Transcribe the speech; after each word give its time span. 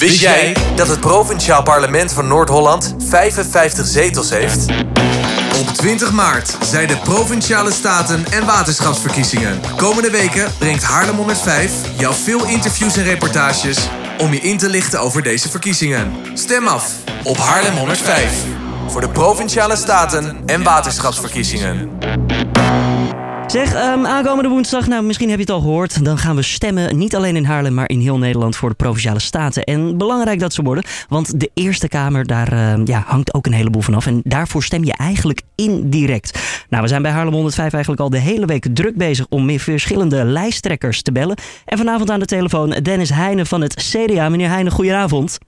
Wist 0.00 0.20
jij 0.20 0.56
dat 0.76 0.88
het 0.88 1.00
Provinciaal 1.00 1.62
Parlement 1.62 2.12
van 2.12 2.26
Noord-Holland 2.26 2.94
55 2.98 3.86
zetels 3.86 4.30
heeft? 4.30 4.66
Op 5.58 5.66
20 5.66 6.12
maart 6.12 6.56
zijn 6.64 6.88
de 6.88 6.96
Provinciale 6.96 7.72
Staten- 7.72 8.24
en 8.30 8.46
Waterschapsverkiezingen. 8.46 9.60
Komende 9.76 10.10
weken 10.10 10.52
brengt 10.58 10.82
Haarlem 10.82 11.16
105 11.16 11.72
jou 11.98 12.14
veel 12.14 12.46
interviews 12.46 12.96
en 12.96 13.04
reportages 13.04 13.78
om 14.18 14.32
je 14.32 14.40
in 14.40 14.58
te 14.58 14.68
lichten 14.68 15.00
over 15.00 15.22
deze 15.22 15.48
verkiezingen. 15.48 16.12
Stem 16.34 16.66
af 16.66 16.92
op 17.24 17.36
Haarlem 17.36 17.76
105 17.76 18.32
voor 18.86 19.00
de 19.00 19.08
Provinciale 19.08 19.76
Staten- 19.76 20.36
en 20.46 20.62
Waterschapsverkiezingen. 20.62 21.98
Zeg, 23.50 23.74
ehm, 23.74 24.06
aankomende 24.06 24.48
woensdag, 24.48 24.86
nou 24.86 25.02
misschien 25.02 25.28
heb 25.28 25.38
je 25.38 25.44
het 25.44 25.54
al 25.54 25.60
gehoord, 25.60 26.04
dan 26.04 26.18
gaan 26.18 26.36
we 26.36 26.42
stemmen 26.42 26.98
niet 26.98 27.16
alleen 27.16 27.36
in 27.36 27.44
Haarlem, 27.44 27.74
maar 27.74 27.88
in 27.88 28.00
heel 28.00 28.18
Nederland 28.18 28.56
voor 28.56 28.68
de 28.68 28.74
Provinciale 28.74 29.18
Staten. 29.18 29.64
En 29.64 29.98
belangrijk 29.98 30.40
dat 30.40 30.52
ze 30.52 30.62
worden, 30.62 30.84
want 31.08 31.40
de 31.40 31.50
Eerste 31.54 31.88
Kamer, 31.88 32.26
daar 32.26 32.52
ehm, 32.52 32.82
ja, 32.84 33.04
hangt 33.06 33.34
ook 33.34 33.46
een 33.46 33.52
heleboel 33.52 33.82
van 33.82 33.94
af. 33.94 34.06
En 34.06 34.20
daarvoor 34.24 34.62
stem 34.62 34.84
je 34.84 34.92
eigenlijk 34.92 35.42
indirect. 35.54 36.38
Nou, 36.68 36.82
we 36.82 36.88
zijn 36.88 37.02
bij 37.02 37.10
Haarlem 37.10 37.34
105 37.34 37.72
eigenlijk 37.72 38.02
al 38.02 38.10
de 38.10 38.18
hele 38.18 38.46
week 38.46 38.66
druk 38.72 38.96
bezig 38.96 39.26
om 39.28 39.44
meer 39.44 39.60
verschillende 39.60 40.24
lijsttrekkers 40.24 41.02
te 41.02 41.12
bellen. 41.12 41.38
En 41.64 41.78
vanavond 41.78 42.10
aan 42.10 42.20
de 42.20 42.26
telefoon 42.26 42.70
Dennis 42.70 43.10
Heijnen 43.10 43.46
van 43.46 43.60
het 43.60 43.74
CDA. 43.74 44.28
Meneer 44.28 44.48
Heijnen, 44.48 44.72
goedenavond. 44.72 45.38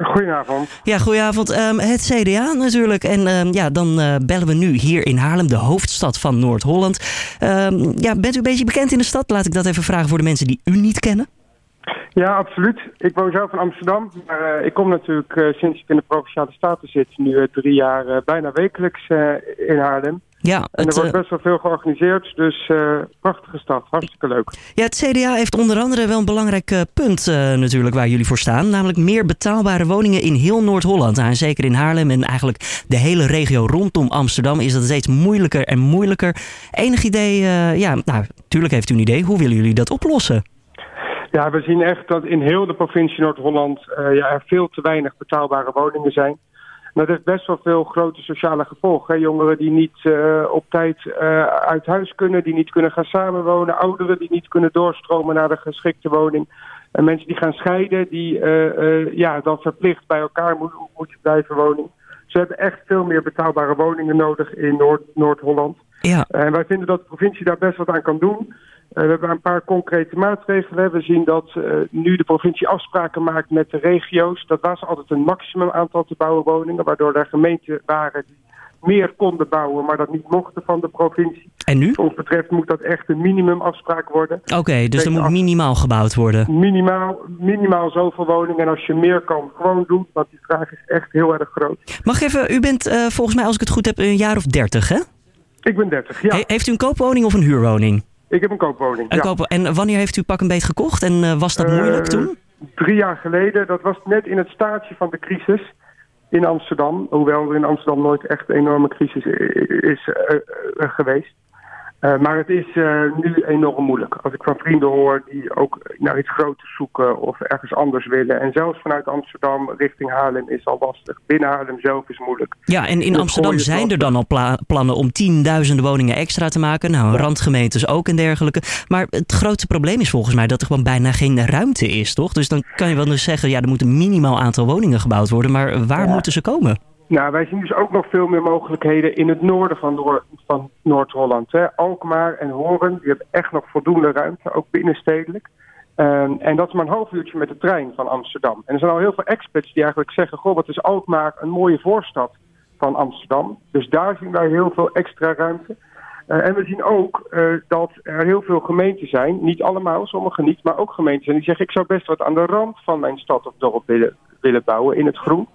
Goedenavond. 0.00 0.80
Ja, 0.82 0.98
goedenavond. 0.98 1.50
Ehm, 1.50 1.78
het 1.78 2.12
CDA 2.12 2.52
natuurlijk. 2.52 3.04
En 3.04 3.26
ehm, 3.26 3.52
ja, 3.52 3.70
dan 3.70 4.00
eh, 4.00 4.16
bellen 4.26 4.46
we 4.46 4.54
nu 4.54 4.66
hier 4.66 5.06
in 5.06 5.16
Haarlem, 5.16 5.48
de 5.48 5.56
hoofdstad 5.56 6.20
van 6.20 6.38
Noord-Holland. 6.38 6.98
Ehm, 7.38 7.92
ja, 7.96 8.16
bent 8.16 8.34
u 8.34 8.36
een 8.36 8.42
beetje 8.42 8.64
bekend 8.64 8.92
in 8.92 8.98
de 8.98 9.04
stad? 9.04 9.30
Laat 9.30 9.46
ik 9.46 9.52
dat 9.52 9.66
even 9.66 9.82
vragen 9.82 10.08
voor 10.08 10.18
de 10.18 10.24
mensen 10.24 10.46
die 10.46 10.60
u 10.64 10.76
niet 10.76 11.00
kennen. 11.00 11.26
Ja, 12.08 12.36
absoluut. 12.36 12.80
Ik 12.96 13.14
woon 13.14 13.30
zelf 13.30 13.52
in 13.52 13.58
Amsterdam. 13.58 14.10
Maar 14.26 14.58
eh, 14.58 14.66
ik 14.66 14.74
kom 14.74 14.88
natuurlijk 14.88 15.36
eh, 15.36 15.52
sinds 15.52 15.80
ik 15.80 15.88
in 15.88 15.96
de 15.96 16.04
Provinciale 16.06 16.52
Staten 16.52 16.88
zit, 16.88 17.08
nu 17.16 17.48
drie 17.52 17.74
jaar 17.74 18.22
bijna 18.24 18.52
wekelijks 18.52 19.08
in 19.56 19.78
Haarlem. 19.78 20.20
Ja, 20.42 20.56
En 20.56 20.66
er 20.72 20.84
het, 20.84 20.94
wordt 20.94 21.12
eh, 21.12 21.18
best 21.18 21.30
wel 21.30 21.38
veel 21.38 21.58
georganiseerd, 21.58 22.32
dus 22.36 22.68
eh, 22.68 22.98
prachtige 23.20 23.58
stad, 23.58 23.84
hartstikke 23.90 24.28
leuk. 24.28 24.50
ja, 24.74 24.84
het 24.84 25.04
CDA 25.04 25.34
heeft 25.34 25.58
onder 25.58 25.78
andere 25.78 26.06
wel 26.06 26.18
een 26.18 26.24
belangrijk 26.24 26.70
eh, 26.70 26.80
punt 26.94 27.26
natuurlijk 27.56 27.94
waar 27.94 28.08
jullie 28.08 28.26
voor 28.26 28.38
staan. 28.38 28.70
Namelijk 28.70 28.98
meer 28.98 29.26
betaalbare 29.26 29.86
woningen 29.86 30.22
in 30.22 30.34
heel 30.34 30.62
Noord-Holland. 30.62 31.16
Nou, 31.16 31.28
en 31.28 31.34
zeker 31.34 31.64
in 31.64 31.74
Haarlem 31.74 32.10
en 32.10 32.22
eigenlijk 32.22 32.84
de 32.88 32.96
hele 32.96 33.26
regio 33.26 33.66
rondom 33.66 34.08
Amsterdam 34.08 34.60
is 34.60 34.72
dat 34.72 34.82
steeds 34.82 35.06
moeilijker 35.06 35.64
en 35.64 35.78
moeilijker. 35.78 36.36
Enig 36.70 37.02
idee, 37.02 37.40
ja, 37.78 37.94
nou, 38.04 38.24
natuurlijk 38.36 38.72
heeft 38.72 38.90
u 38.90 38.94
een 38.94 39.00
idee. 39.00 39.22
Hoe 39.22 39.38
willen 39.38 39.56
jullie 39.56 39.74
dat 39.74 39.90
oplossen? 39.90 40.42
Ja, 41.30 41.50
we 41.50 41.60
zien 41.60 41.82
echt 41.82 42.08
dat 42.08 42.24
in 42.24 42.40
heel 42.40 42.66
de 42.66 42.74
provincie 42.74 43.20
Noord-Holland 43.20 43.80
ja, 43.96 44.30
er 44.30 44.42
veel 44.46 44.68
te 44.68 44.80
weinig 44.80 45.16
betaalbare 45.16 45.70
woningen 45.74 46.12
zijn. 46.12 46.38
En 46.94 47.00
dat 47.00 47.08
heeft 47.08 47.24
best 47.24 47.46
wel 47.46 47.60
veel 47.62 47.84
grote 47.84 48.20
sociale 48.22 48.64
gevolgen. 48.64 49.14
Hè. 49.14 49.20
Jongeren 49.20 49.56
die 49.58 49.70
niet 49.70 49.98
eh, 50.02 50.44
op 50.50 50.64
tijd 50.68 51.12
eh, 51.18 51.46
uit 51.46 51.86
huis 51.86 52.14
kunnen, 52.14 52.42
die 52.42 52.54
niet 52.54 52.70
kunnen 52.70 52.90
gaan 52.90 53.04
samenwonen. 53.04 53.78
Ouderen 53.78 54.18
die 54.18 54.30
niet 54.30 54.48
kunnen 54.48 54.70
doorstromen 54.72 55.34
naar 55.34 55.48
de 55.48 55.56
geschikte 55.56 56.08
woning. 56.08 56.48
En 56.92 57.04
mensen 57.04 57.26
die 57.26 57.36
gaan 57.36 57.52
scheiden, 57.52 58.06
die 58.10 58.38
eh, 58.40 59.12
ja, 59.16 59.40
dan 59.40 59.58
verplicht 59.58 60.06
bij 60.06 60.20
elkaar 60.20 60.56
moet- 60.56 60.72
moeten 60.96 61.16
blijven 61.22 61.56
wonen. 61.56 61.90
Ze 62.26 62.38
hebben 62.38 62.58
echt 62.58 62.80
veel 62.86 63.04
meer 63.04 63.22
betaalbare 63.22 63.74
woningen 63.74 64.16
nodig 64.16 64.54
in 64.54 64.76
Noord- 64.76 65.14
Noord-Holland. 65.14 65.76
Ja, 66.00 66.24
En 66.28 66.52
wij 66.52 66.64
vinden 66.64 66.86
dat 66.86 66.98
de 67.00 67.06
provincie 67.06 67.44
daar 67.44 67.58
best 67.58 67.76
wat 67.76 67.88
aan 67.88 68.02
kan 68.02 68.18
doen. 68.18 68.54
Eh, 68.88 69.02
we 69.02 69.08
hebben 69.08 69.30
een 69.30 69.40
paar 69.40 69.64
concrete 69.64 70.16
maatregelen. 70.16 70.92
We 70.92 71.00
zien 71.00 71.24
dat 71.24 71.50
eh, 71.54 71.62
nu 71.90 72.16
de 72.16 72.24
provincie 72.24 72.68
afspraken 72.68 73.22
maakt 73.22 73.50
met 73.50 73.70
de 73.70 73.78
regio's. 73.78 74.44
Dat 74.46 74.58
was 74.60 74.84
altijd 74.84 75.10
een 75.10 75.20
maximum 75.20 75.70
aantal 75.70 76.04
te 76.04 76.14
bouwen 76.18 76.44
woningen, 76.44 76.84
waardoor 76.84 77.14
er 77.14 77.26
gemeenten 77.26 77.82
waren 77.86 78.24
die 78.26 78.36
meer 78.82 79.12
konden 79.16 79.48
bouwen, 79.48 79.84
maar 79.84 79.96
dat 79.96 80.12
niet 80.12 80.28
mochten 80.30 80.62
van 80.66 80.80
de 80.80 80.88
provincie. 80.88 81.50
en 81.64 81.78
nu? 81.78 81.86
Wat 81.86 81.98
ons 81.98 82.14
betreft 82.14 82.50
moet 82.50 82.66
dat 82.68 82.80
echt 82.80 83.08
een 83.08 83.20
minimumafspraak 83.20 84.08
worden. 84.08 84.42
Oké, 84.56 84.88
dus 84.88 85.04
er 85.04 85.10
moet 85.10 85.30
minimaal 85.30 85.74
gebouwd 85.74 86.14
worden. 86.14 86.58
Minimaal, 86.58 87.18
minimaal 87.38 87.90
zoveel 87.90 88.26
woningen. 88.26 88.58
En 88.62 88.68
als 88.68 88.86
je 88.86 88.94
meer 88.94 89.20
kan, 89.20 89.50
gewoon 89.56 89.84
doen. 89.86 90.06
Want 90.12 90.30
die 90.30 90.38
vraag 90.42 90.72
is 90.72 90.82
echt 90.86 91.12
heel 91.12 91.32
erg 91.32 91.48
groot. 91.54 92.00
Mag 92.02 92.20
even, 92.22 92.54
u 92.54 92.60
bent 92.60 92.86
eh, 92.86 93.06
volgens 93.06 93.36
mij, 93.36 93.44
als 93.44 93.54
ik 93.54 93.60
het 93.60 93.70
goed 93.70 93.86
heb, 93.86 93.98
een 93.98 94.16
jaar 94.16 94.36
of 94.36 94.44
dertig, 94.44 94.88
hè? 94.88 94.98
Ik 95.60 95.76
ben 95.76 95.88
30, 95.88 96.22
ja. 96.22 96.36
He- 96.36 96.44
heeft 96.46 96.66
u 96.66 96.70
een 96.70 96.78
koopwoning 96.78 97.24
of 97.24 97.34
een 97.34 97.42
huurwoning? 97.42 98.04
Ik 98.32 98.40
heb 98.40 98.50
een 98.50 98.56
koopwoning. 98.56 99.10
Een 99.10 99.16
ja. 99.16 99.22
koop- 99.22 99.40
en 99.40 99.74
wanneer 99.74 99.98
heeft 99.98 100.16
u 100.16 100.22
pak 100.22 100.40
een 100.40 100.48
beet 100.48 100.64
gekocht 100.64 101.02
en 101.02 101.22
eh, 101.22 101.38
was 101.38 101.56
dat 101.56 101.66
moeilijk 101.66 101.96
Eh, 102.06 102.18
toen? 102.18 102.38
Drie 102.74 102.94
jaar 102.94 103.16
geleden. 103.16 103.66
Dat 103.66 103.82
was 103.82 103.96
net 104.04 104.26
in 104.26 104.36
het 104.38 104.48
staartje 104.48 104.94
van 104.94 105.10
de 105.10 105.18
crisis 105.18 105.72
in 106.30 106.44
Amsterdam. 106.44 107.06
Hoewel 107.10 107.50
er 107.50 107.56
in 107.56 107.64
Amsterdam 107.64 108.02
nooit 108.02 108.26
echt 108.26 108.48
een 108.48 108.56
enorme 108.56 108.88
crisis 108.88 109.24
is 109.80 110.08
eh, 110.08 110.90
geweest. 110.90 111.34
Eh, 112.02 112.18
maar 112.18 112.36
het 112.36 112.48
is 112.48 112.66
eh, 112.74 113.02
nu 113.20 113.34
enorm 113.46 113.84
moeilijk. 113.84 114.14
Als 114.22 114.32
ik 114.32 114.42
van 114.42 114.56
vrienden 114.56 114.88
hoor 114.88 115.22
die 115.30 115.56
ook 115.56 115.78
naar 115.98 116.18
iets 116.18 116.30
groters 116.30 116.76
zoeken 116.76 117.20
of 117.20 117.40
ergens 117.40 117.74
anders 117.74 118.06
willen. 118.06 118.40
En 118.40 118.52
zelfs 118.52 118.80
vanuit 118.80 119.06
Amsterdam 119.06 119.70
richting 119.76 120.10
Haarlem 120.10 120.48
is 120.48 120.64
al 120.64 120.76
lastig. 120.80 121.18
Binnen 121.26 121.48
Haarlem 121.48 121.80
zelf 121.80 122.08
is 122.08 122.18
moeilijk. 122.18 122.54
Ja, 122.64 122.88
en 122.88 123.00
in 123.02 123.16
Amsterdam 123.16 123.58
zijn 123.58 123.90
er 123.90 123.98
dan 123.98 124.16
al 124.16 124.26
pla- 124.26 124.58
plannen 124.66 124.94
om 124.94 125.12
tienduizenden 125.12 125.84
woningen 125.84 126.16
extra 126.16 126.48
te 126.48 126.58
maken. 126.58 126.90
Nou, 126.90 127.16
randgemeentes 127.16 127.88
ook 127.88 128.08
en 128.08 128.16
dergelijke. 128.16 128.62
Maar 128.88 129.06
het 129.10 129.32
grootste 129.32 129.66
probleem 129.66 130.00
is 130.00 130.10
volgens 130.10 130.34
mij 130.34 130.46
dat 130.46 130.60
er 130.60 130.66
gewoon 130.66 130.82
bijna 130.82 131.12
geen 131.12 131.46
ruimte 131.46 131.88
is, 131.88 132.14
toch? 132.14 132.32
Dus 132.32 132.48
dan 132.48 132.62
kan 132.76 132.88
je 132.88 132.94
wel 132.94 133.04
dus 133.04 133.22
zeggen, 133.22 133.48
ja, 133.50 133.60
er 133.60 133.68
moet 133.68 133.82
een 133.82 133.98
minimaal 133.98 134.40
aantal 134.40 134.66
woningen 134.66 135.00
gebouwd 135.00 135.30
worden. 135.30 135.50
Maar 135.50 135.86
waar 135.86 136.08
moeten 136.08 136.32
ze 136.32 136.40
komen? 136.40 136.90
Nou, 137.12 137.32
wij 137.32 137.46
zien 137.46 137.60
dus 137.60 137.74
ook 137.74 137.92
nog 137.92 138.06
veel 138.08 138.26
meer 138.26 138.42
mogelijkheden 138.42 139.14
in 139.14 139.28
het 139.28 139.42
noorden 139.42 139.76
van, 139.76 140.22
van 140.46 140.70
Noord-Holland. 140.82 141.52
Alkmaar 141.76 142.34
en 142.34 142.50
Horen, 142.50 142.98
die 142.98 143.08
hebben 143.08 143.26
echt 143.30 143.52
nog 143.52 143.70
voldoende 143.70 144.12
ruimte, 144.12 144.52
ook 144.52 144.66
binnenstedelijk. 144.70 145.48
Ehm, 145.94 146.32
en 146.38 146.56
dat 146.56 146.68
is 146.68 146.74
maar 146.74 146.86
een 146.86 146.92
half 146.92 147.12
uurtje 147.12 147.38
met 147.38 147.48
de 147.48 147.58
trein 147.58 147.92
van 147.96 148.08
Amsterdam. 148.08 148.62
En 148.66 148.74
er 148.74 148.78
zijn 148.80 148.90
al 148.90 148.98
heel 148.98 149.12
veel 149.12 149.24
experts 149.24 149.72
die 149.72 149.82
eigenlijk 149.82 150.12
zeggen... 150.12 150.38
goh, 150.38 150.54
wat 150.54 150.68
is 150.68 150.82
Alkmaar 150.82 151.34
een 151.40 151.48
mooie 151.48 151.78
voorstad 151.78 152.36
van 152.78 152.94
Amsterdam. 152.94 153.58
Dus 153.70 153.88
daar 153.88 154.16
zien 154.20 154.32
wij 154.32 154.48
heel 154.48 154.70
veel 154.70 154.90
extra 154.90 155.34
ruimte. 155.34 155.76
Eh, 156.26 156.46
en 156.46 156.54
we 156.54 156.64
zien 156.64 156.82
ook 156.82 157.26
eh, 157.30 157.54
dat 157.68 157.90
er 158.02 158.24
heel 158.24 158.42
veel 158.42 158.60
gemeenten 158.60 159.08
zijn, 159.08 159.38
niet 159.44 159.62
allemaal, 159.62 160.06
sommige 160.06 160.42
niet, 160.42 160.62
maar 160.62 160.78
ook 160.78 160.92
gemeenten 160.92 161.24
zijn 161.24 161.36
die 161.36 161.44
zeggen... 161.44 161.64
ik 161.64 161.72
zou 161.72 161.86
best 161.86 162.06
wat 162.06 162.22
aan 162.22 162.34
de 162.34 162.46
rand 162.46 162.76
van 162.84 163.00
mijn 163.00 163.18
stad 163.18 163.46
of 163.46 163.54
dorp 163.58 163.86
willen, 163.86 164.16
willen 164.40 164.62
bouwen, 164.64 164.96
in 164.96 165.06
het 165.06 165.16
groen. 165.16 165.48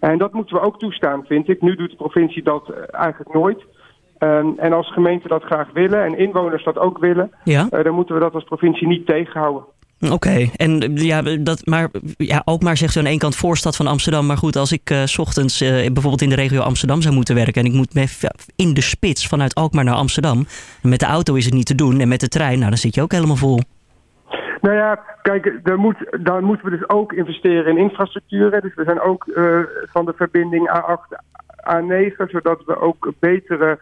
En 0.00 0.18
dat 0.18 0.32
moeten 0.32 0.56
we 0.56 0.62
ook 0.62 0.78
toestaan, 0.78 1.24
vind 1.26 1.48
ik. 1.48 1.62
Nu 1.62 1.74
doet 1.74 1.90
de 1.90 1.96
provincie 1.96 2.42
dat 2.42 2.68
eh, 2.68 3.00
eigenlijk 3.00 3.34
nooit. 3.34 3.64
Ehm, 4.18 4.48
en 4.56 4.72
als 4.72 4.92
gemeenten 4.92 5.28
dat 5.28 5.42
graag 5.42 5.68
willen 5.72 6.04
en 6.04 6.18
inwoners 6.18 6.64
dat 6.64 6.78
ook 6.78 6.98
willen, 6.98 7.30
Ja, 7.44 7.66
eh, 7.70 7.84
dan 7.84 7.94
moeten 7.94 8.14
we 8.14 8.20
dat 8.20 8.34
als 8.34 8.44
provincie 8.44 8.86
niet 8.86 9.06
tegenhouden. 9.06 9.62
oké. 10.10 10.48
En 10.56 10.80
eh, 10.82 11.04
ja, 11.04 11.22
dat, 11.22 11.66
maar 11.66 11.90
ja, 12.16 12.42
Alkmaar 12.44 12.76
zegt 12.76 12.92
zo 12.92 12.98
aan 12.98 13.06
één 13.06 13.18
kant 13.18 13.36
voorstad 13.36 13.76
van 13.76 13.86
Amsterdam. 13.86 14.26
Maar 14.26 14.36
goed, 14.36 14.56
als 14.56 14.72
ik 14.72 14.94
s 15.04 15.18
ochtends 15.18 15.58
bijvoorbeeld 15.68 16.22
in 16.22 16.28
de 16.28 16.34
regio 16.34 16.60
Amsterdam 16.60 17.02
zou 17.02 17.14
moeten 17.14 17.34
werken... 17.34 17.62
en 17.62 17.68
ik 17.68 17.76
moet 17.76 18.18
in 18.56 18.74
de 18.74 18.80
spits 18.80 19.26
vanuit 19.26 19.54
Alkmaar 19.54 19.84
naar 19.84 19.94
Amsterdam... 19.94 20.46
met 20.82 21.00
de 21.00 21.06
auto 21.06 21.34
is 21.34 21.44
het 21.44 21.54
niet 21.54 21.66
te 21.66 21.74
doen 21.74 22.00
en 22.00 22.08
met 22.08 22.20
de 22.20 22.28
trein, 22.28 22.58
nou, 22.58 22.68
dan 22.68 22.78
zit 22.78 22.94
je 22.94 23.02
ook 23.02 23.12
helemaal 23.12 23.36
vol. 23.36 23.60
Nou 24.60 24.76
ja, 24.76 25.00
kijk, 25.22 25.60
daar, 25.62 25.78
moet, 25.78 25.96
daar 26.20 26.42
moeten 26.42 26.64
we 26.64 26.78
dus 26.78 26.88
ook 26.88 27.12
investeren 27.12 27.66
in 27.66 27.82
infrastructuur. 27.82 28.60
Dus 28.60 28.74
we 28.74 28.84
zijn 28.84 29.00
ook 29.00 29.26
eh, 29.26 29.60
van 29.82 30.04
de 30.04 30.12
verbinding 30.16 30.70
A8, 30.70 31.18
A9, 31.60 32.30
zodat 32.30 32.64
we 32.66 32.80
ook 32.80 33.12
betere 33.18 33.78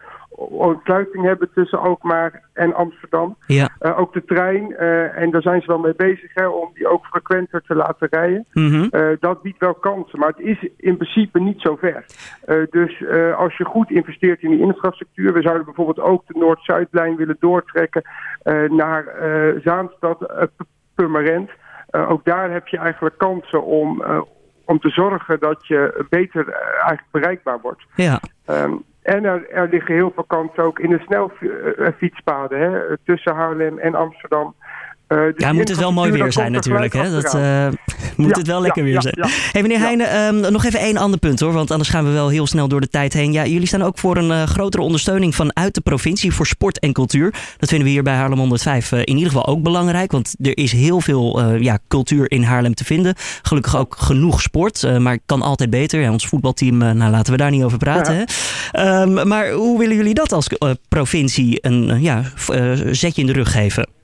ontsluiting 0.47 1.23
hebben 1.23 1.49
tussen 1.53 1.79
Alkmaar 1.79 2.43
en 2.53 2.73
Amsterdam. 2.73 3.35
Ja. 3.47 3.69
Eh, 3.79 3.99
ook 3.99 4.13
de 4.13 4.25
trein, 4.25 4.75
eh, 4.75 5.17
en 5.17 5.31
daar 5.31 5.41
zijn 5.41 5.61
ze 5.61 5.67
wel 5.67 5.79
mee 5.79 5.95
bezig 5.95 6.33
hè, 6.33 6.47
om 6.47 6.71
die 6.73 6.87
ook 6.87 7.05
frequenter 7.05 7.61
te 7.61 7.75
laten 7.75 8.07
rijden. 8.09 8.45
Mhm. 8.53 8.87
Eh, 8.91 9.07
dat 9.19 9.41
biedt 9.41 9.59
wel 9.59 9.73
kansen, 9.73 10.19
maar 10.19 10.29
het 10.29 10.39
is 10.39 10.69
in 10.77 10.97
principe 10.97 11.39
niet 11.39 11.61
zo 11.61 11.75
ver. 11.75 12.05
Dus 12.69 13.03
als 13.35 13.57
je 13.57 13.65
goed 13.65 13.91
investeert 13.91 14.41
in 14.41 14.49
die 14.49 14.59
infrastructuur, 14.59 15.33
we 15.33 15.41
zouden 15.41 15.65
bijvoorbeeld 15.65 15.99
ook 15.99 16.23
de 16.27 16.39
Noord-Zuidlijn 16.39 17.15
willen 17.15 17.37
doortrekken 17.39 18.03
naar 18.69 19.05
Zaanstad, 19.63 20.49
Purmerend. 20.95 21.49
Ook 21.91 22.25
daar 22.25 22.51
heb 22.51 22.67
je 22.67 22.77
eigenlijk 22.77 23.17
kansen 23.17 23.63
om, 23.63 24.03
om 24.65 24.79
te 24.79 24.89
zorgen 24.89 25.39
dat 25.39 25.67
je 25.67 26.05
beter 26.09 26.53
eigenlijk 26.53 27.11
bereikbaar 27.11 27.59
wordt. 27.61 27.83
Ja. 27.95 28.19
Ehm, 28.45 28.73
en 29.01 29.25
er, 29.25 29.49
er 29.49 29.67
liggen 29.69 29.95
heel 29.95 30.11
veel 30.11 30.23
kansen 30.23 30.63
ook 30.63 30.79
in 30.79 30.89
de 30.89 30.99
snelfietspaden 30.99 32.59
hè, 32.59 32.97
tussen 32.97 33.35
Haarlem 33.35 33.79
en 33.79 33.95
Amsterdam. 33.95 34.55
Eh, 35.09 35.17
dus 35.17 35.33
Ja, 35.37 35.53
moet 35.53 35.67
het 35.67 35.77
wel 35.77 35.93
mooi 35.93 36.11
weer 36.11 36.33
zijn 36.33 36.51
natuurlijk. 36.51 36.93
Hè? 36.93 37.11
Dat, 37.11 37.33
eh, 37.35 37.67
Moet 38.15 38.35
het 38.35 38.47
wel 38.47 38.61
lekker 38.61 38.83
weer 38.83 39.01
zijn. 39.01 39.15
Hey, 39.51 39.61
meneer 39.61 39.79
Heijnen, 39.79 40.09
ehm, 40.09 40.51
nog 40.51 40.65
even 40.65 40.79
één 40.79 40.97
ander 40.97 41.19
punt 41.19 41.39
hoor. 41.39 41.53
Want 41.53 41.71
anders 41.71 41.89
gaan 41.89 42.05
we 42.05 42.11
wel 42.11 42.29
heel 42.29 42.47
snel 42.47 42.67
door 42.67 42.81
de 42.81 42.89
tijd 42.89 43.13
heen. 43.13 43.31
Ja, 43.31 43.45
jullie 43.45 43.67
staan 43.67 43.81
ook 43.81 43.97
voor 43.97 44.17
een 44.17 44.47
grotere 44.47 44.83
ondersteuning 44.83 45.35
vanuit 45.35 45.73
de 45.73 45.81
provincie 45.81 46.33
voor 46.33 46.47
sport 46.47 46.79
en 46.79 46.93
cultuur. 46.93 47.33
Dat 47.57 47.69
vinden 47.69 47.87
we 47.87 47.93
hier 47.93 48.03
bij 48.03 48.13
Haarlem 48.13 48.37
105 48.37 48.91
in 48.91 49.15
ieder 49.15 49.27
geval 49.27 49.47
ook 49.47 49.63
belangrijk. 49.63 50.11
Want 50.11 50.35
er 50.41 50.57
is 50.57 50.71
heel 50.71 51.01
veel 51.01 51.53
ja, 51.55 51.79
cultuur 51.87 52.31
in 52.31 52.43
Haarlem 52.43 52.73
te 52.73 52.85
vinden. 52.85 53.15
Gelukkig 53.41 53.77
ook 53.77 53.95
genoeg 53.99 54.41
sport. 54.41 54.99
maar 54.99 55.17
kan 55.25 55.41
altijd 55.41 55.69
beter. 55.69 56.01
Ja, 56.01 56.11
ons 56.11 56.27
voetbalteam, 56.27 56.77
nou 56.77 57.11
laten 57.11 57.31
we 57.31 57.37
daar 57.37 57.51
niet 57.51 57.63
over 57.63 57.77
praten. 57.77 58.15
Hè? 58.15 58.23
Ehm, 58.71 59.27
maar 59.27 59.51
hoe 59.51 59.79
willen 59.79 59.95
jullie 59.95 60.13
dat 60.13 60.31
als 60.31 60.47
provincie 60.89 61.57
een 61.61 62.01
ja, 62.01 62.23
zetje 62.91 63.21
in 63.21 63.27
de 63.27 63.33
rug 63.33 63.51
geven? 63.51 63.98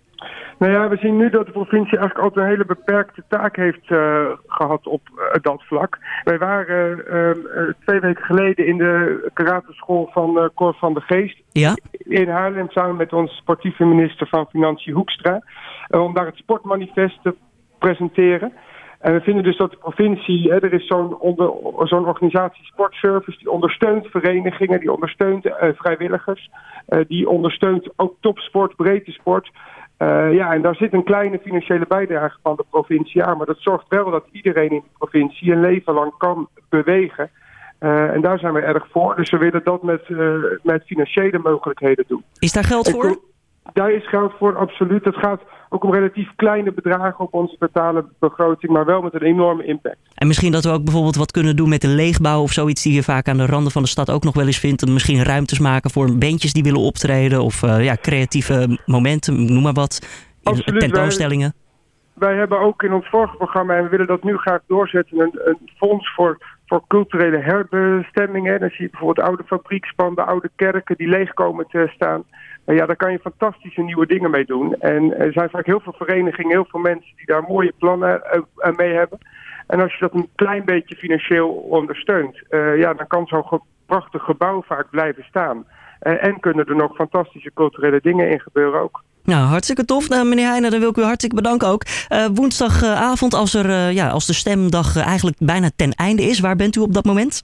Nou 0.57 0.71
ja, 0.71 0.89
we 0.89 0.97
zien 0.97 1.17
nu 1.17 1.29
dat 1.29 1.45
de 1.45 1.51
provincie 1.51 1.97
eigenlijk 1.97 2.19
altijd 2.19 2.45
een 2.45 2.51
hele 2.51 2.65
beperkte 2.65 3.23
taak 3.27 3.55
heeft 3.55 3.89
uh, 3.89 4.25
gehad 4.47 4.87
op 4.87 5.01
uh, 5.15 5.41
dat 5.41 5.63
vlak. 5.63 5.97
Wij 6.23 6.37
waren 6.37 6.97
uh, 6.97 7.73
twee 7.85 7.99
weken 7.99 8.23
geleden 8.23 8.67
in 8.67 8.77
de 8.77 9.29
karateschool 9.33 10.09
van 10.11 10.51
Cor 10.55 10.73
van 10.73 10.93
de 10.93 11.01
Geest 11.01 11.41
ja? 11.51 11.73
in 11.91 12.29
Haarlem 12.29 12.69
samen 12.69 12.95
met 12.95 13.13
onze 13.13 13.35
sportieve 13.35 13.85
minister 13.85 14.27
van 14.27 14.47
Financiën 14.49 14.93
Hoekstra. 14.93 15.41
om 15.89 16.13
daar 16.13 16.25
het 16.25 16.35
sportmanifest 16.35 17.19
te 17.23 17.35
presenteren. 17.79 18.53
En 18.99 19.13
we 19.13 19.21
vinden 19.21 19.43
dus 19.43 19.57
dat 19.57 19.71
de 19.71 19.77
provincie, 19.77 20.49
hè, 20.51 20.59
er 20.59 20.73
is 20.73 20.87
zo'n 20.87 21.17
zo'n 21.83 22.05
organisatie 22.05 22.65
Sportservice, 22.65 23.37
die 23.37 23.51
ondersteunt 23.51 24.07
verenigingen, 24.07 24.79
die 24.79 24.91
ondersteunt 24.91 25.49
vrijwilligers, 25.75 26.49
die 27.07 27.29
ondersteunt 27.29 27.89
ook 27.95 28.15
topsport, 28.19 28.75
breedte 28.75 29.11
sport. 29.11 29.51
Uh, 29.99 30.33
ja, 30.33 30.53
en 30.53 30.61
daar 30.61 30.75
zit 30.75 30.93
een 30.93 31.03
kleine 31.03 31.39
financiële 31.39 31.85
bijdrage 31.87 32.37
van 32.43 32.55
de 32.55 32.65
provincie 32.69 33.23
aan. 33.23 33.37
Maar 33.37 33.45
dat 33.45 33.59
zorgt 33.59 33.85
wel 33.89 34.11
dat 34.11 34.25
iedereen 34.31 34.69
in 34.69 34.83
de 34.83 34.97
provincie 34.97 35.51
een 35.51 35.61
leven 35.61 35.93
lang 35.93 36.13
kan 36.17 36.47
bewegen. 36.69 37.29
Uh, 37.79 38.13
en 38.13 38.21
daar 38.21 38.39
zijn 38.39 38.53
we 38.53 38.59
erg 38.59 38.87
voor. 38.91 39.15
Dus 39.15 39.29
we 39.29 39.37
willen 39.37 39.61
dat 39.63 39.83
met, 39.83 40.09
uh, 40.09 40.35
met 40.63 40.83
financiële 40.85 41.39
mogelijkheden 41.39 42.05
doen. 42.07 42.23
Is 42.39 42.53
daar 42.53 42.63
geld 42.63 42.89
voor? 42.89 43.19
Daar 43.73 43.91
is 43.91 44.07
geld 44.09 44.33
voor, 44.37 44.57
absoluut. 44.57 45.05
Het 45.05 45.15
gaat 45.15 45.41
ook 45.69 45.83
om 45.83 45.93
relatief 45.93 46.29
kleine 46.35 46.73
bedragen 46.73 47.19
op 47.19 47.33
onze 47.33 47.55
totale 47.59 48.05
begroting, 48.19 48.71
maar 48.71 48.85
wel 48.85 49.01
met 49.01 49.13
een 49.13 49.21
enorme 49.21 49.65
impact. 49.65 49.97
En 50.15 50.27
misschien 50.27 50.51
dat 50.51 50.63
we 50.63 50.71
ook 50.71 50.83
bijvoorbeeld 50.83 51.15
wat 51.15 51.31
kunnen 51.31 51.55
doen 51.55 51.69
met 51.69 51.81
de 51.81 51.87
leegbouw 51.87 52.41
of 52.41 52.51
zoiets 52.51 52.83
die 52.83 52.93
je 52.93 53.03
vaak 53.03 53.27
aan 53.27 53.37
de 53.37 53.45
randen 53.45 53.71
van 53.71 53.81
de 53.81 53.87
stad 53.87 54.09
ook 54.11 54.23
nog 54.23 54.33
wel 54.33 54.45
eens 54.45 54.59
vindt. 54.59 54.87
Misschien 54.87 55.23
ruimtes 55.23 55.59
maken 55.59 55.89
voor 55.89 56.17
bandjes 56.17 56.53
die 56.53 56.63
willen 56.63 56.81
optreden 56.81 57.41
of 57.41 57.63
uh, 57.63 57.83
ja, 57.83 57.95
creatieve 58.01 58.79
momenten, 58.85 59.53
noem 59.53 59.63
maar 59.63 59.73
wat. 59.73 60.07
Absoluut, 60.43 60.79
tentoonstellingen. 60.79 61.53
Wij, 62.13 62.29
wij, 62.29 62.37
hebben 62.37 62.59
ook 62.59 62.83
in 62.83 62.93
ons 62.93 63.09
vorige 63.09 63.37
programma, 63.37 63.75
en 63.75 63.83
we 63.83 63.89
willen 63.89 64.07
dat 64.07 64.23
nu 64.23 64.37
graag 64.37 64.59
doorzetten, 64.67 65.19
een, 65.19 65.39
een 65.43 65.69
fonds 65.77 66.13
voor 66.13 66.37
voor 66.65 66.83
culturele 66.87 67.37
herbestemmingen. 67.37 68.59
Dan 68.59 68.69
zie 68.69 68.83
je 68.83 68.89
bijvoorbeeld 68.89 69.27
oude 69.27 69.43
fabriekspanden, 69.43 70.25
oude 70.25 70.49
kerken 70.55 70.97
die 70.97 71.07
leeg 71.07 71.33
komen 71.33 71.67
te 71.67 71.91
staan. 71.93 72.23
En 72.65 72.75
ja, 72.75 72.85
daar 72.85 72.95
kan 72.95 73.11
je 73.11 73.19
fantastische 73.19 73.81
nieuwe 73.81 74.05
dingen 74.05 74.31
mee 74.31 74.45
doen. 74.45 74.75
En 74.79 75.17
er 75.17 75.31
zijn 75.31 75.49
vaak 75.49 75.65
heel 75.65 75.79
veel 75.79 75.93
verenigingen, 75.97 76.51
heel 76.51 76.67
veel 76.69 76.79
mensen 76.79 77.13
die 77.15 77.25
daar 77.25 77.43
mooie 77.47 77.73
plannen 77.79 78.21
uh, 78.33 78.75
mee 78.75 78.93
hebben. 78.93 79.17
En 79.67 79.79
als 79.79 79.93
je 79.93 79.99
dat 79.99 80.13
een 80.13 80.29
klein 80.35 80.65
beetje 80.65 80.95
financieel 80.95 81.49
ondersteunt, 81.49 82.41
uh, 82.49 82.77
ja, 82.77 82.93
dan 82.93 83.07
kan 83.07 83.27
zo'n 83.27 83.61
prachtig 83.85 84.23
gebouw 84.23 84.63
vaak 84.67 84.89
blijven 84.89 85.23
staan. 85.23 85.65
En 85.99 86.39
kunnen 86.39 86.65
er 86.65 86.75
nog 86.75 86.95
fantastische 86.95 87.51
culturele 87.53 87.99
dingen 88.01 88.29
in 88.29 88.39
gebeuren 88.39 88.81
ook. 88.81 89.03
Nou, 89.23 89.45
hartstikke 89.45 89.85
tof. 89.85 90.09
Nou, 90.09 90.27
meneer 90.27 90.47
Heijnen, 90.47 90.71
dan 90.71 90.79
wil 90.79 90.89
ik 90.89 90.97
u 90.97 91.01
hartstikke 91.01 91.35
bedanken 91.35 91.67
ook. 91.67 91.83
Woensdagavond, 92.33 93.33
als, 93.33 93.53
er, 93.53 93.91
ja, 93.91 94.09
als 94.09 94.25
de 94.25 94.33
stemdag 94.33 94.97
eigenlijk 94.97 95.37
bijna 95.39 95.69
ten 95.75 95.91
einde 95.91 96.23
is, 96.23 96.39
waar 96.39 96.55
bent 96.55 96.75
u 96.75 96.79
op 96.79 96.93
dat 96.93 97.05
moment? 97.05 97.43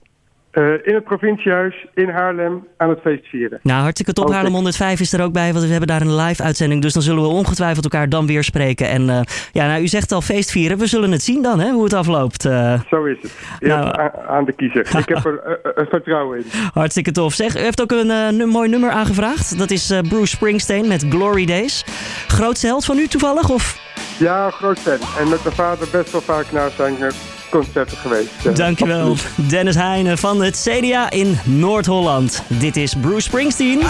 Uh, 0.52 0.72
in 0.82 0.94
het 0.94 1.04
provinciehuis 1.04 1.86
in 1.94 2.08
Haarlem 2.08 2.66
aan 2.76 2.88
het 2.88 3.00
feest 3.00 3.26
vieren. 3.26 3.60
Nou, 3.62 3.80
hartstikke 3.80 4.12
top. 4.12 4.24
Okay. 4.24 4.36
Haarlem 4.36 4.54
105 4.54 5.00
is 5.00 5.12
er 5.12 5.22
ook 5.22 5.32
bij, 5.32 5.52
want 5.52 5.64
we 5.64 5.70
hebben 5.70 5.88
daar 5.88 6.00
een 6.00 6.16
live 6.16 6.42
uitzending. 6.42 6.82
Dus 6.82 6.92
dan 6.92 7.02
zullen 7.02 7.22
we 7.22 7.28
ongetwijfeld 7.28 7.84
elkaar 7.84 8.08
dan 8.08 8.26
weer 8.26 8.44
spreken. 8.44 8.88
En 8.88 9.02
uh, 9.02 9.20
ja, 9.52 9.66
nou, 9.66 9.82
u 9.82 9.86
zegt 9.86 10.12
al 10.12 10.20
feest 10.20 10.50
vieren. 10.50 10.78
We 10.78 10.86
zullen 10.86 11.12
het 11.12 11.22
zien 11.22 11.42
dan, 11.42 11.60
hè, 11.60 11.70
hoe 11.70 11.84
het 11.84 11.92
afloopt. 11.92 12.44
Uh, 12.44 12.80
Zo 12.90 13.04
is 13.04 13.16
het. 13.22 13.32
Nou, 13.60 14.10
aan 14.28 14.44
de 14.44 14.52
kiezer. 14.52 14.98
Ik 14.98 15.08
heb 15.08 15.24
er 15.24 15.58
vertrouwen 15.90 16.38
in. 16.38 16.44
Hartstikke 16.72 17.12
tof. 17.12 17.32
Zeg, 17.32 17.56
u 17.56 17.60
heeft 17.60 17.82
ook 17.82 17.92
een, 17.92 18.10
een 18.10 18.48
mooi 18.48 18.68
nummer 18.68 18.90
aangevraagd. 18.90 19.58
Dat 19.58 19.70
is 19.70 20.00
Bruce 20.08 20.36
Springsteen 20.36 20.88
met 20.88 21.06
Glory 21.08 21.46
Days. 21.46 21.84
Grootste 22.26 22.66
held 22.66 22.84
van 22.84 22.98
u 22.98 23.06
toevallig? 23.06 23.50
Of? 23.50 23.80
Ja, 24.18 24.50
groot 24.50 24.78
fan. 24.78 24.98
En 25.18 25.28
met 25.28 25.42
mijn 25.42 25.54
vader 25.54 25.88
best 25.92 26.12
wel 26.12 26.20
vaak 26.20 26.52
naar 26.52 26.70
zijn 26.70 26.94
concerten 27.52 27.96
geweest. 27.96 28.28
Ja, 28.42 28.50
Dankjewel, 28.50 29.10
absoluut. 29.10 29.50
Dennis 29.50 29.74
Heijnen 29.74 30.18
van 30.18 30.42
het 30.42 30.68
CDA 30.68 31.10
in 31.10 31.38
Noord-Holland. 31.44 32.42
Dit 32.46 32.76
is 32.76 32.94
Bruce 33.00 33.20
Springsteen. 33.20 33.80